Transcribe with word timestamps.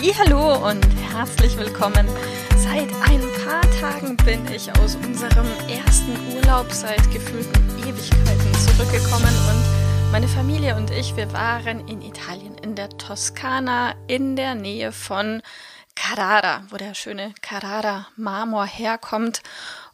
Hallo 0.00 0.68
und 0.68 0.86
herzlich 1.12 1.58
willkommen. 1.58 2.08
Seit 2.56 2.88
ein 3.02 3.20
paar 3.44 3.62
Tagen 3.80 4.16
bin 4.18 4.46
ich 4.52 4.70
aus 4.78 4.94
unserem 4.94 5.46
ersten 5.68 6.16
Urlaub 6.36 6.70
seit 6.70 7.02
gefühlten 7.10 7.78
Ewigkeiten 7.80 8.54
zurückgekommen 8.54 9.34
und 9.50 10.12
meine 10.12 10.28
Familie 10.28 10.76
und 10.76 10.92
ich, 10.92 11.16
wir 11.16 11.32
waren 11.32 11.86
in 11.88 12.00
Italien, 12.00 12.56
in 12.58 12.76
der 12.76 12.90
Toskana, 12.90 13.94
in 14.06 14.36
der 14.36 14.54
Nähe 14.54 14.92
von 14.92 15.42
Carrara, 15.96 16.62
wo 16.70 16.76
der 16.76 16.94
schöne 16.94 17.34
Carrara 17.42 18.06
Marmor 18.16 18.66
herkommt. 18.66 19.42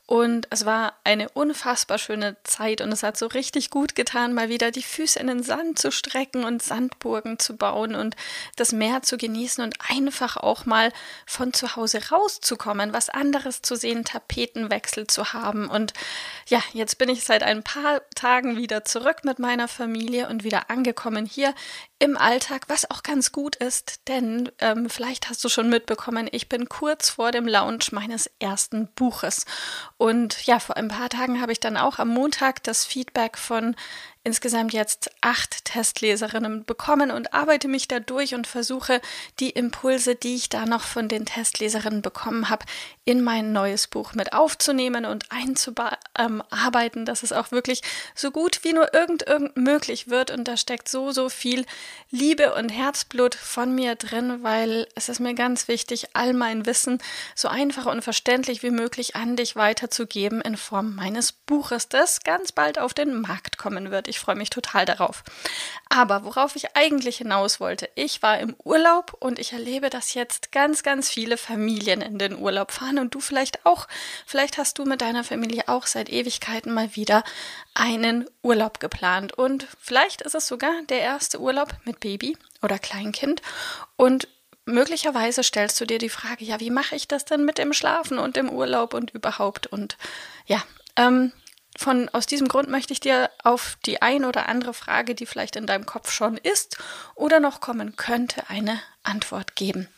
Und 0.07 0.49
es 0.51 0.67
war 0.67 0.93
eine 1.03 1.31
unfassbar 1.31 1.97
schöne 1.97 2.37
Zeit 2.45 2.83
und 2.83 2.93
es 2.93 3.03
hat 3.03 3.17
so 3.17 3.27
richtig 3.27 3.71
gut 3.71 3.95
getan, 3.95 4.35
mal 4.35 4.51
wieder 4.51 4.71
die 4.71 4.83
Füße 4.83 5.19
in 5.19 5.29
den 5.29 5.43
Sand 5.43 5.79
zu 5.79 5.91
strecken 5.91 6.45
und 6.45 6.63
Sandburgen 6.63 7.39
zu 7.39 7.57
bauen 7.57 7.95
und 7.95 8.15
das 8.57 8.73
Meer 8.73 9.01
zu 9.01 9.17
genießen 9.17 9.65
und 9.65 9.79
einfach 9.89 10.37
auch 10.37 10.67
mal 10.67 10.93
von 11.25 11.55
zu 11.55 11.75
Hause 11.75 12.11
rauszukommen, 12.11 12.93
was 12.93 13.09
anderes 13.09 13.63
zu 13.63 13.77
sehen, 13.77 14.05
Tapetenwechsel 14.05 15.07
zu 15.07 15.33
haben. 15.33 15.71
Und 15.71 15.95
ja, 16.49 16.63
jetzt 16.75 16.99
bin 16.99 17.09
ich 17.09 17.25
seit 17.25 17.43
ein 17.43 17.63
paar 17.63 18.03
Tagen 18.15 18.59
wieder 18.59 18.85
zurück 18.85 19.25
mit 19.25 19.39
meiner 19.39 19.69
Familie 19.69 20.29
und 20.29 20.45
wieder 20.45 20.69
angekommen 20.69 21.25
hier 21.25 21.55
im 22.05 22.19
Alltag, 22.19 22.65
was 22.69 22.91
auch 22.91 23.03
ganz 23.03 23.33
gut 23.33 23.57
ist, 23.57 24.09
denn 24.09 24.53
ähm, 24.59 24.91
vielleicht 24.91 25.31
hast 25.31 25.43
du 25.43 25.49
schon 25.49 25.71
mitbekommen, 25.71 26.29
ich 26.31 26.51
bin 26.51 26.69
kurz 26.69 27.09
vor 27.09 27.33
dem 27.33 27.49
Launch 27.49 27.93
meines 27.93 28.31
ersten 28.39 28.89
Buches. 28.89 29.47
Und 29.97 30.47
ja, 30.47 30.59
vor 30.59 30.77
ein 30.77 30.89
paar 30.89 31.09
Tagen 31.09 31.41
habe 31.41 31.53
ich 31.53 31.61
dann 31.61 31.79
auch 31.79 31.99
am 31.99 32.09
Montag 32.09 32.63
das 32.63 32.85
Feedback 32.85 33.39
von 33.39 33.75
insgesamt 34.25 34.73
jetzt 34.73 35.11
acht 35.21 35.67
Testleserinnen 35.67 36.65
bekommen 36.65 37.11
und 37.11 37.35
arbeite 37.35 37.69
mich 37.69 37.89
da 37.89 38.01
durch 38.01 38.35
und 38.35 38.47
versuche 38.47 39.01
die 39.39 39.51
Impulse, 39.51 40.15
die 40.15 40.35
ich 40.35 40.49
da 40.49 40.65
noch 40.65 40.83
von 40.83 41.09
den 41.09 41.27
Testleserinnen 41.27 42.03
bekommen 42.03 42.49
habe, 42.49 42.65
in 43.05 43.23
mein 43.23 43.53
neues 43.53 43.87
Buch 43.87 44.15
mit 44.15 44.33
aufzunehmen 44.33 45.05
und 45.05 45.27
einzuarbeiten, 45.31 47.01
ähm, 47.01 47.05
dass 47.05 47.23
es 47.23 47.33
auch 47.33 47.51
wirklich 47.51 47.83
so 48.15 48.31
gut 48.31 48.65
wie 48.65 48.73
nur 48.73 48.95
irgend, 48.95 49.27
irgend 49.27 49.57
möglich 49.59 50.09
wird. 50.09 50.31
Und 50.31 50.49
da 50.49 50.57
steckt 50.57 50.89
so, 50.89 51.13
so 51.13 51.29
viel 51.29 51.67
Liebe 52.11 52.55
und 52.55 52.71
Herzblut 52.71 53.35
von 53.35 53.75
mir 53.75 53.95
drin, 53.95 54.43
weil 54.43 54.89
es 54.95 55.11
ist 55.11 55.21
mir 55.21 55.35
ganz 55.35 55.69
wichtig, 55.69 56.09
all 56.15 56.33
mein 56.33 56.65
Wissen 56.65 56.99
so 57.35 57.49
einfach 57.49 57.85
und 57.85 58.03
verständlich 58.03 58.63
wie 58.63 58.71
möglich 58.71 59.17
an 59.17 59.37
dich 59.37 59.55
weiterzugeben 59.55 60.41
in 60.41 60.57
Form 60.57 60.95
meines 60.95 61.33
Buches, 61.33 61.89
das 61.89 62.23
ganz 62.23 62.53
bald 62.53 62.79
auf 62.79 62.95
den 62.95 63.21
Markt 63.21 63.59
kommen 63.59 63.91
wird. 63.91 64.09
Ich 64.09 64.14
freue 64.19 64.37
mich 64.37 64.51
total 64.51 64.85
darauf. 64.85 65.23
Aber 65.89 66.25
worauf 66.25 66.57
ich 66.57 66.77
eigentlich 66.77 67.19
hinaus 67.19 67.61
wollte, 67.61 67.89
ich 67.95 68.23
war 68.23 68.39
im 68.39 68.57
Urlaub 68.65 69.17
und 69.19 69.39
ich 69.39 69.53
erlebe, 69.53 69.91
dass 69.91 70.15
jetzt 70.15 70.53
ganz, 70.53 70.83
ganz 70.83 71.09
viele 71.09 71.37
Familien 71.37 72.01
in 72.01 72.19
den 72.19 72.37
Urlaub 72.37 72.73
fahren 72.73 72.99
und 72.99 73.15
du 73.15 73.21
vielleicht 73.21 73.65
auch. 73.67 73.87
Vielleicht 74.27 74.59
hast 74.59 74.79
du 74.79 74.85
mit 74.85 75.01
deiner 75.01 75.25
Familie 75.25 75.65
auch 75.69 75.87
seit 75.87 76.09
Ewigkeiten 76.09 76.73
mal 76.73 76.97
wieder 76.97 77.25
einen 77.75 78.27
Urlaub 78.43 78.81
geplant 78.81 79.33
und 79.33 79.67
vielleicht 79.81 80.23
ist 80.23 80.35
es 80.35 80.47
sogar 80.47 80.73
der 80.89 81.01
erste 81.01 81.41
Urlaub 81.41 81.75
mit 81.85 82.01
Baby 82.01 82.37
oder 82.63 82.79
Kleinkind 82.79 83.43
und 83.97 84.29
möglicherweise 84.67 85.43
stellst 85.43 85.81
du 85.81 85.87
dir 85.87 85.99
die 85.99 86.09
Frage, 86.09 86.45
ja, 86.45 86.61
wie 86.61 86.71
mache 86.71 86.97
ich 86.97 87.09
das 87.09 87.25
denn 87.25 87.45
mit 87.45 87.59
dem 87.59 87.73
Schlafen 87.73 88.19
und 88.19 88.37
dem 88.37 88.49
Urlaub 88.49 88.95
und 88.95 89.11
überhaupt 89.13 89.67
und 89.67 89.97
ja, 90.47 90.63
ähm, 90.97 91.33
von, 91.77 92.09
aus 92.11 92.27
diesem 92.27 92.49
Grund 92.49 92.69
möchte 92.69 92.93
ich 92.93 93.01
dir 93.01 93.31
auf 93.43 93.77
die 93.85 94.01
ein 94.03 94.25
oder 94.25 94.49
andere 94.49 94.75
Frage, 94.75 95.15
die 95.15 95.27
vielleicht 95.27 95.57
in 95.57 95.67
deinem 95.67 95.87
Kopf 95.87 96.11
schon 96.11 96.37
ist 96.37 96.79
oder 97.15 97.41
noch 97.41 97.61
kommen 97.61 97.97
könnte, 97.97 98.49
eine 98.49 98.81
Antwort 99.03 99.57
geben. 99.57 99.89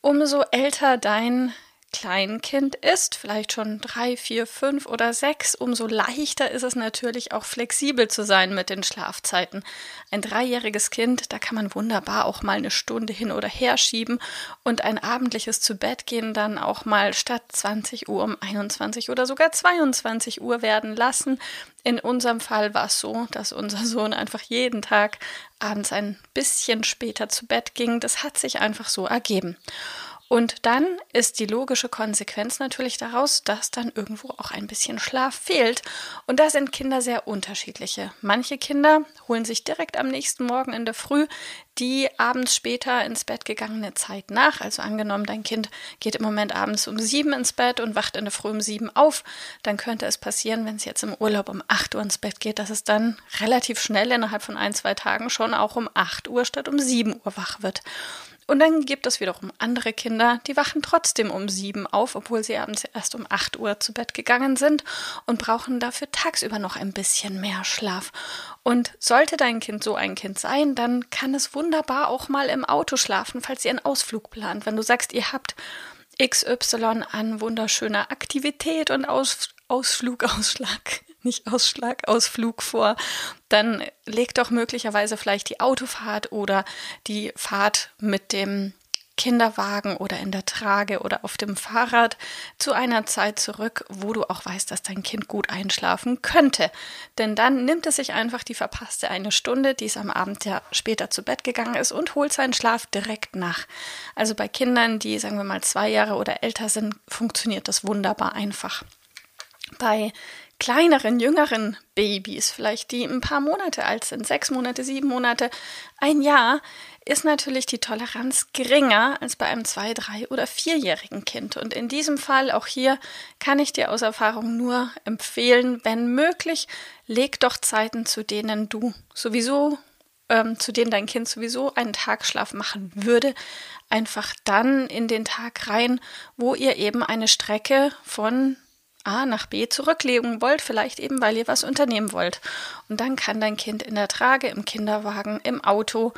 Umso 0.00 0.42
älter 0.50 0.98
dein 0.98 1.52
Kleinkind 1.94 2.74
ist, 2.74 3.14
vielleicht 3.14 3.52
schon 3.52 3.80
drei, 3.80 4.16
vier, 4.16 4.48
fünf 4.48 4.86
oder 4.86 5.12
sechs, 5.12 5.54
umso 5.54 5.86
leichter 5.86 6.50
ist 6.50 6.64
es 6.64 6.74
natürlich 6.74 7.30
auch 7.30 7.44
flexibel 7.44 8.08
zu 8.08 8.24
sein 8.24 8.52
mit 8.52 8.68
den 8.68 8.82
Schlafzeiten. 8.82 9.62
Ein 10.10 10.20
dreijähriges 10.20 10.90
Kind, 10.90 11.32
da 11.32 11.38
kann 11.38 11.54
man 11.54 11.72
wunderbar 11.72 12.24
auch 12.24 12.42
mal 12.42 12.56
eine 12.56 12.72
Stunde 12.72 13.12
hin 13.12 13.30
oder 13.30 13.46
her 13.46 13.76
schieben 13.76 14.18
und 14.64 14.82
ein 14.82 14.98
abendliches 14.98 15.60
Zubettgehen 15.60 16.34
dann 16.34 16.58
auch 16.58 16.84
mal 16.84 17.14
statt 17.14 17.44
20 17.52 18.08
Uhr 18.08 18.24
um 18.24 18.36
21 18.40 19.08
oder 19.08 19.24
sogar 19.24 19.52
22 19.52 20.40
Uhr 20.42 20.62
werden 20.62 20.96
lassen. 20.96 21.38
In 21.84 22.00
unserem 22.00 22.40
Fall 22.40 22.74
war 22.74 22.86
es 22.86 22.98
so, 22.98 23.28
dass 23.30 23.52
unser 23.52 23.78
Sohn 23.84 24.12
einfach 24.12 24.42
jeden 24.42 24.82
Tag 24.82 25.18
abends 25.60 25.92
ein 25.92 26.18
bisschen 26.34 26.82
später 26.82 27.28
zu 27.28 27.46
Bett 27.46 27.76
ging. 27.76 28.00
Das 28.00 28.24
hat 28.24 28.36
sich 28.36 28.58
einfach 28.58 28.88
so 28.88 29.06
ergeben. 29.06 29.56
Und 30.28 30.66
dann 30.66 30.86
ist 31.12 31.38
die 31.38 31.46
logische 31.46 31.88
Konsequenz 31.88 32.58
natürlich 32.58 32.96
daraus, 32.96 33.42
dass 33.42 33.70
dann 33.70 33.92
irgendwo 33.94 34.30
auch 34.30 34.50
ein 34.50 34.66
bisschen 34.66 34.98
Schlaf 34.98 35.34
fehlt. 35.34 35.82
Und 36.26 36.40
da 36.40 36.50
sind 36.50 36.72
Kinder 36.72 37.02
sehr 37.02 37.28
unterschiedliche. 37.28 38.12
Manche 38.20 38.58
Kinder 38.58 39.02
holen 39.28 39.44
sich 39.44 39.64
direkt 39.64 39.96
am 39.96 40.08
nächsten 40.08 40.44
Morgen 40.46 40.72
in 40.72 40.84
der 40.84 40.94
Früh 40.94 41.26
die 41.78 42.08
abends 42.18 42.54
später 42.54 43.04
ins 43.04 43.24
Bett 43.24 43.44
gegangene 43.44 43.94
Zeit 43.94 44.30
nach. 44.30 44.60
Also 44.60 44.82
angenommen, 44.82 45.26
dein 45.26 45.42
Kind 45.42 45.70
geht 45.98 46.16
im 46.16 46.22
Moment 46.22 46.54
abends 46.54 46.86
um 46.86 46.98
sieben 46.98 47.32
ins 47.32 47.52
Bett 47.52 47.80
und 47.80 47.94
wacht 47.94 48.16
in 48.16 48.24
der 48.24 48.32
Früh 48.32 48.50
um 48.50 48.60
sieben 48.60 48.94
auf, 48.94 49.24
dann 49.62 49.76
könnte 49.76 50.06
es 50.06 50.18
passieren, 50.18 50.64
wenn 50.66 50.76
es 50.76 50.84
jetzt 50.84 51.02
im 51.02 51.14
Urlaub 51.14 51.48
um 51.48 51.62
acht 51.68 51.94
Uhr 51.94 52.02
ins 52.02 52.18
Bett 52.18 52.40
geht, 52.40 52.58
dass 52.58 52.70
es 52.70 52.84
dann 52.84 53.16
relativ 53.40 53.80
schnell 53.80 54.12
innerhalb 54.12 54.42
von 54.42 54.56
ein, 54.56 54.74
zwei 54.74 54.94
Tagen 54.94 55.30
schon 55.30 55.54
auch 55.54 55.76
um 55.76 55.88
acht 55.94 56.28
Uhr 56.28 56.44
statt 56.44 56.68
um 56.68 56.78
sieben 56.78 57.20
Uhr 57.24 57.36
wach 57.36 57.62
wird. 57.62 57.80
Und 58.46 58.58
dann 58.58 58.84
gibt 58.84 59.06
es 59.06 59.20
wiederum 59.20 59.50
andere 59.58 59.92
Kinder, 59.92 60.40
die 60.46 60.56
wachen 60.56 60.82
trotzdem 60.82 61.30
um 61.30 61.48
sieben 61.48 61.86
auf, 61.86 62.14
obwohl 62.14 62.44
sie 62.44 62.56
abends 62.58 62.84
erst 62.84 63.14
um 63.14 63.26
acht 63.28 63.58
Uhr 63.58 63.80
zu 63.80 63.92
Bett 63.92 64.12
gegangen 64.12 64.56
sind 64.56 64.84
und 65.26 65.38
brauchen 65.38 65.80
dafür 65.80 66.10
tagsüber 66.10 66.58
noch 66.58 66.76
ein 66.76 66.92
bisschen 66.92 67.40
mehr 67.40 67.64
Schlaf. 67.64 68.12
Und 68.62 68.92
sollte 68.98 69.36
dein 69.36 69.60
Kind 69.60 69.82
so 69.82 69.94
ein 69.94 70.14
Kind 70.14 70.38
sein, 70.38 70.74
dann 70.74 71.08
kann 71.10 71.34
es 71.34 71.54
wunderbar 71.54 72.08
auch 72.08 72.28
mal 72.28 72.48
im 72.48 72.64
Auto 72.64 72.96
schlafen, 72.96 73.40
falls 73.40 73.64
ihr 73.64 73.70
einen 73.70 73.84
Ausflug 73.84 74.30
plant. 74.30 74.66
Wenn 74.66 74.76
du 74.76 74.82
sagst, 74.82 75.12
ihr 75.12 75.32
habt 75.32 75.54
XY 76.22 77.04
an 77.10 77.40
wunderschöner 77.40 78.10
Aktivität 78.10 78.90
und 78.90 79.04
Aus 79.04 79.50
Ausflug, 79.68 80.24
Ausschlag, 80.24 81.00
nicht 81.24 81.46
Ausschlag, 81.52 82.08
Ausflug 82.08 82.62
vor, 82.62 82.96
dann 83.48 83.82
legt 84.06 84.38
doch 84.38 84.50
möglicherweise 84.50 85.16
vielleicht 85.16 85.48
die 85.50 85.60
Autofahrt 85.60 86.32
oder 86.32 86.64
die 87.06 87.32
Fahrt 87.36 87.90
mit 87.98 88.32
dem 88.32 88.74
Kinderwagen 89.16 89.96
oder 89.96 90.18
in 90.18 90.32
der 90.32 90.44
Trage 90.44 91.00
oder 91.00 91.24
auf 91.24 91.36
dem 91.36 91.56
Fahrrad 91.56 92.16
zu 92.58 92.72
einer 92.72 93.06
Zeit 93.06 93.38
zurück, 93.38 93.84
wo 93.88 94.12
du 94.12 94.24
auch 94.24 94.44
weißt, 94.44 94.70
dass 94.70 94.82
dein 94.82 95.02
Kind 95.02 95.28
gut 95.28 95.50
einschlafen 95.50 96.20
könnte. 96.20 96.70
Denn 97.18 97.36
dann 97.36 97.64
nimmt 97.64 97.86
es 97.86 97.96
sich 97.96 98.12
einfach 98.12 98.42
die 98.42 98.54
verpasste 98.54 99.10
eine 99.10 99.30
Stunde, 99.30 99.74
die 99.74 99.84
es 99.86 99.96
am 99.96 100.10
Abend 100.10 100.44
ja 100.44 100.62
später 100.72 101.10
zu 101.10 101.22
Bett 101.22 101.44
gegangen 101.44 101.76
ist, 101.76 101.92
und 101.92 102.14
holt 102.16 102.32
seinen 102.32 102.54
Schlaf 102.54 102.86
direkt 102.86 103.36
nach. 103.36 103.66
Also 104.16 104.34
bei 104.34 104.48
Kindern, 104.48 104.98
die 104.98 105.18
sagen 105.18 105.36
wir 105.36 105.44
mal 105.44 105.62
zwei 105.62 105.88
Jahre 105.88 106.14
oder 106.14 106.42
älter 106.42 106.68
sind, 106.68 106.96
funktioniert 107.06 107.68
das 107.68 107.86
wunderbar 107.86 108.32
einfach. 108.32 108.82
Bei 109.78 110.12
kleineren, 110.60 111.20
jüngeren 111.20 111.76
Babys, 111.94 112.50
vielleicht 112.50 112.90
die 112.90 113.04
ein 113.04 113.20
paar 113.20 113.40
Monate 113.40 113.84
alt 113.84 114.04
sind, 114.04 114.26
sechs 114.26 114.50
Monate, 114.50 114.84
sieben 114.84 115.08
Monate, 115.08 115.50
ein 115.98 116.22
Jahr, 116.22 116.60
ist 117.06 117.24
natürlich 117.24 117.66
die 117.66 117.78
Toleranz 117.78 118.48
geringer 118.52 119.18
als 119.20 119.36
bei 119.36 119.46
einem 119.46 119.64
zwei, 119.64 119.92
drei 119.92 120.26
oder 120.28 120.46
vierjährigen 120.46 121.24
Kind. 121.24 121.56
Und 121.56 121.74
in 121.74 121.88
diesem 121.88 122.16
Fall, 122.16 122.50
auch 122.50 122.66
hier, 122.66 122.98
kann 123.40 123.58
ich 123.58 123.72
dir 123.72 123.90
aus 123.90 124.02
Erfahrung 124.02 124.56
nur 124.56 124.90
empfehlen, 125.04 125.80
wenn 125.84 126.14
möglich, 126.14 126.66
leg 127.06 127.40
doch 127.40 127.58
Zeiten, 127.58 128.06
zu 128.06 128.24
denen 128.24 128.70
du 128.70 128.94
sowieso, 129.12 129.78
ähm, 130.30 130.58
zu 130.58 130.72
denen 130.72 130.90
dein 130.90 131.06
Kind 131.06 131.28
sowieso 131.28 131.74
einen 131.74 131.92
Tagschlaf 131.92 132.54
machen 132.54 132.90
würde, 132.94 133.34
einfach 133.90 134.34
dann 134.44 134.86
in 134.86 135.06
den 135.08 135.26
Tag 135.26 135.68
rein, 135.68 136.00
wo 136.38 136.54
ihr 136.54 136.76
eben 136.76 137.02
eine 137.02 137.28
Strecke 137.28 137.92
von 138.02 138.56
A 139.04 139.26
nach 139.26 139.46
B 139.46 139.68
zurücklegen 139.68 140.40
wollt, 140.40 140.62
vielleicht 140.62 140.98
eben, 140.98 141.20
weil 141.20 141.36
ihr 141.36 141.46
was 141.46 141.64
unternehmen 141.64 142.12
wollt. 142.12 142.40
Und 142.88 143.00
dann 143.00 143.16
kann 143.16 143.40
dein 143.40 143.56
Kind 143.56 143.82
in 143.82 143.94
der 143.94 144.08
Trage, 144.08 144.48
im 144.48 144.64
Kinderwagen, 144.64 145.40
im 145.44 145.62
Auto 145.62 146.12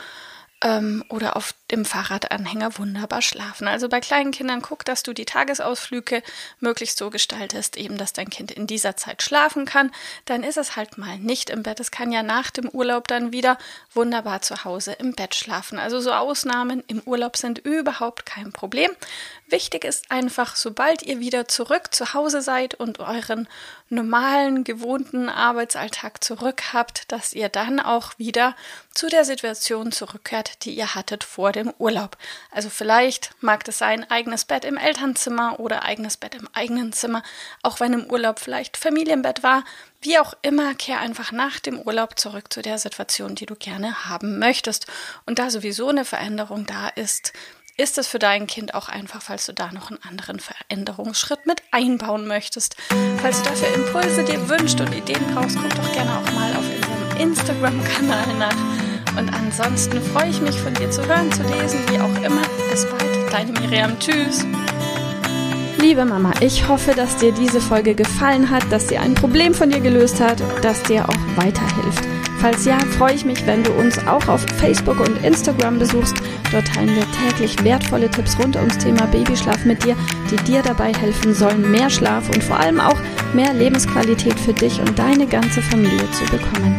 ähm, 0.63 1.05
oder 1.09 1.37
auf 1.37 1.55
dem 1.71 1.85
Fahrradanhänger 1.85 2.79
wunderbar 2.79 3.23
schlafen. 3.23 3.67
Also 3.67 3.89
bei 3.89 4.01
kleinen 4.01 4.31
Kindern 4.31 4.63
guck, 4.63 4.85
dass 4.85 5.03
du 5.03 5.13
die 5.13 5.25
Tagesausflüge 5.25 6.23
möglichst 6.61 6.99
so 6.99 7.11
gestaltest, 7.11 7.77
eben 7.77 7.97
dass 7.97 8.13
dein 8.13 8.31
Kind 8.31 8.53
in 8.53 8.67
dieser 8.67 8.97
Zeit 8.97 9.23
schlafen 9.23 9.65
kann. 9.65 9.91
Dann 10.27 10.45
ist 10.45 10.59
es 10.59 10.77
halt 10.77 10.97
mal 10.97 11.19
nicht 11.19 11.51
im 11.51 11.63
Bett. 11.65 11.81
Es 11.81 11.91
kann 11.91 12.13
ja 12.13 12.23
nach 12.23 12.51
dem 12.51 12.69
Urlaub 12.69 13.09
dann 13.09 13.33
wieder 13.33 13.59
wunderbar 13.93 14.43
zu 14.43 14.65
Hause 14.65 14.93
im 14.93 15.15
Bett 15.15 15.35
schlafen. 15.35 15.79
Also 15.79 16.01
so 16.01 16.13
Ausnahmen 16.13 16.85
im 16.87 17.01
Urlaub 17.01 17.37
sind 17.37 17.59
überhaupt 17.59 18.27
kein 18.27 18.53
Problem. 18.53 18.91
Wichtig 19.49 19.85
ist 19.85 20.11
einfach, 20.11 20.57
sobald 20.57 21.03
ihr 21.03 21.21
wieder 21.21 21.49
zurück 21.49 21.95
zu 21.95 22.15
Hause 22.15 22.43
seid 22.43 22.75
und 22.75 22.99
euren 23.01 23.49
normalen, 23.89 24.65
gewohnten 24.65 25.29
Arbeitsalltag 25.29 26.23
zurück 26.25 26.73
habt, 26.73 27.13
dass 27.13 27.33
ihr 27.33 27.49
dann 27.49 27.79
auch 27.79 28.19
wieder 28.19 28.57
zu 28.93 29.09
der 29.09 29.25
Situation 29.25 29.93
zurückkehrt, 29.93 30.65
die 30.65 30.75
ihr 30.75 30.95
hattet 30.95 31.23
vor 31.23 31.53
dem 31.57 31.73
Urlaub. 31.79 32.17
Also 32.51 32.71
vielleicht 32.71 33.31
mag 33.41 33.65
das 33.65 33.79
sein 33.79 34.09
eigenes 34.11 34.45
Bett 34.45 34.65
im 34.65 34.77
Elternzimmer 34.77 35.59
oder 35.59 35.83
eigenes 35.83 36.17
Bett 36.17 36.35
im 36.35 36.49
eigenen 36.53 36.93
Zimmer, 36.93 37.23
auch 37.63 37.81
wenn 37.81 37.93
im 37.93 38.05
Urlaub 38.07 38.39
vielleicht 38.39 38.77
Familienbett 38.77 39.43
war. 39.43 39.65
Wie 40.01 40.19
auch 40.19 40.35
immer, 40.43 40.75
kehr 40.75 41.01
einfach 41.01 41.33
nach 41.33 41.59
dem 41.59 41.81
Urlaub 41.81 42.19
zurück 42.19 42.53
zu 42.53 42.63
der 42.63 42.79
Situation, 42.79 43.35
die 43.35 43.47
du 43.47 43.57
gerne 43.57 44.09
haben 44.09 44.39
möchtest. 44.39 44.87
Und 45.25 45.39
da 45.39 45.51
sowieso 45.51 45.89
eine 45.89 46.05
Veränderung 46.05 46.67
da 46.67 46.89
ist, 46.89 47.33
ist 47.77 47.99
es 47.99 48.07
für 48.07 48.19
dein 48.19 48.47
Kind 48.47 48.75
auch 48.75 48.89
einfach, 48.89 49.21
falls 49.21 49.47
du 49.47 49.53
da 49.53 49.71
noch 49.73 49.91
einen 49.91 50.03
anderen 50.03 50.41
Veränderungsschritt 50.41 51.47
mit 51.47 51.63
einbauen 51.73 52.27
möchtest. 52.27 52.77
Falls 53.21 53.43
du 53.43 53.51
dafür 53.51 53.75
Impulse 53.75 54.25
dir 54.25 54.49
wünscht 54.49 54.81
und 54.81 54.95
Ideen 54.95 55.35
brauchst, 55.35 55.57
guck 55.57 55.75
doch 55.75 55.93
gerne 55.93 56.19
auch 56.19 56.33
mal 56.33 56.53
auf 56.57 56.65
unserem 56.65 57.17
Instagram-Kanal 57.19 58.35
nach. 58.39 58.86
Und 59.19 59.33
ansonsten 59.33 60.01
freue 60.03 60.29
ich 60.29 60.41
mich 60.41 60.61
von 60.61 60.75
dir 60.75 60.91
zu 60.91 61.07
hören, 61.07 61.33
zu 61.33 61.43
lesen, 61.43 61.79
wie 61.89 61.99
auch 61.99 62.23
immer. 62.23 62.43
Bis 62.71 62.87
bald, 62.87 63.33
deine 63.33 63.53
Miriam. 63.61 63.99
Tschüss. 63.99 64.45
Liebe 65.79 66.05
Mama, 66.05 66.33
ich 66.41 66.69
hoffe, 66.69 66.93
dass 66.95 67.17
dir 67.17 67.33
diese 67.33 67.61
Folge 67.61 67.95
gefallen 67.95 68.51
hat, 68.51 68.65
dass 68.71 68.89
sie 68.89 68.99
ein 68.99 69.15
Problem 69.15 69.55
von 69.55 69.71
dir 69.71 69.81
gelöst 69.81 70.21
hat, 70.21 70.43
dass 70.63 70.83
dir 70.83 71.09
auch 71.09 71.37
weiterhilft. 71.37 72.05
Falls 72.39 72.65
ja, 72.65 72.79
freue 72.99 73.15
ich 73.15 73.25
mich, 73.25 73.47
wenn 73.47 73.63
du 73.63 73.73
uns 73.73 73.99
auch 74.07 74.29
auf 74.29 74.45
Facebook 74.59 75.01
und 75.01 75.25
Instagram 75.25 75.79
besuchst. 75.79 76.17
Dort 76.53 76.67
teilen 76.67 76.95
wir 76.95 77.05
täglich 77.13 77.63
wertvolle 77.65 78.11
Tipps 78.11 78.39
rund 78.39 78.57
ums 78.57 78.79
Thema 78.79 79.07
Babyschlaf 79.07 79.65
mit 79.65 79.85
dir, 79.85 79.97
die 80.31 80.37
dir 80.45 80.63
dabei 80.63 80.93
helfen 80.93 81.35
sollen, 81.35 81.71
mehr 81.71 81.89
Schlaf 81.89 82.29
und 82.29 82.43
vor 82.45 82.59
allem 82.59 82.81
auch 82.81 82.99
mehr 83.33 83.53
Lebensqualität 83.55 84.39
für 84.39 84.53
dich 84.53 84.81
und 84.81 84.99
deine 84.99 85.27
ganze 85.27 85.63
Familie 85.63 86.11
zu 86.11 86.25
bekommen. 86.25 86.79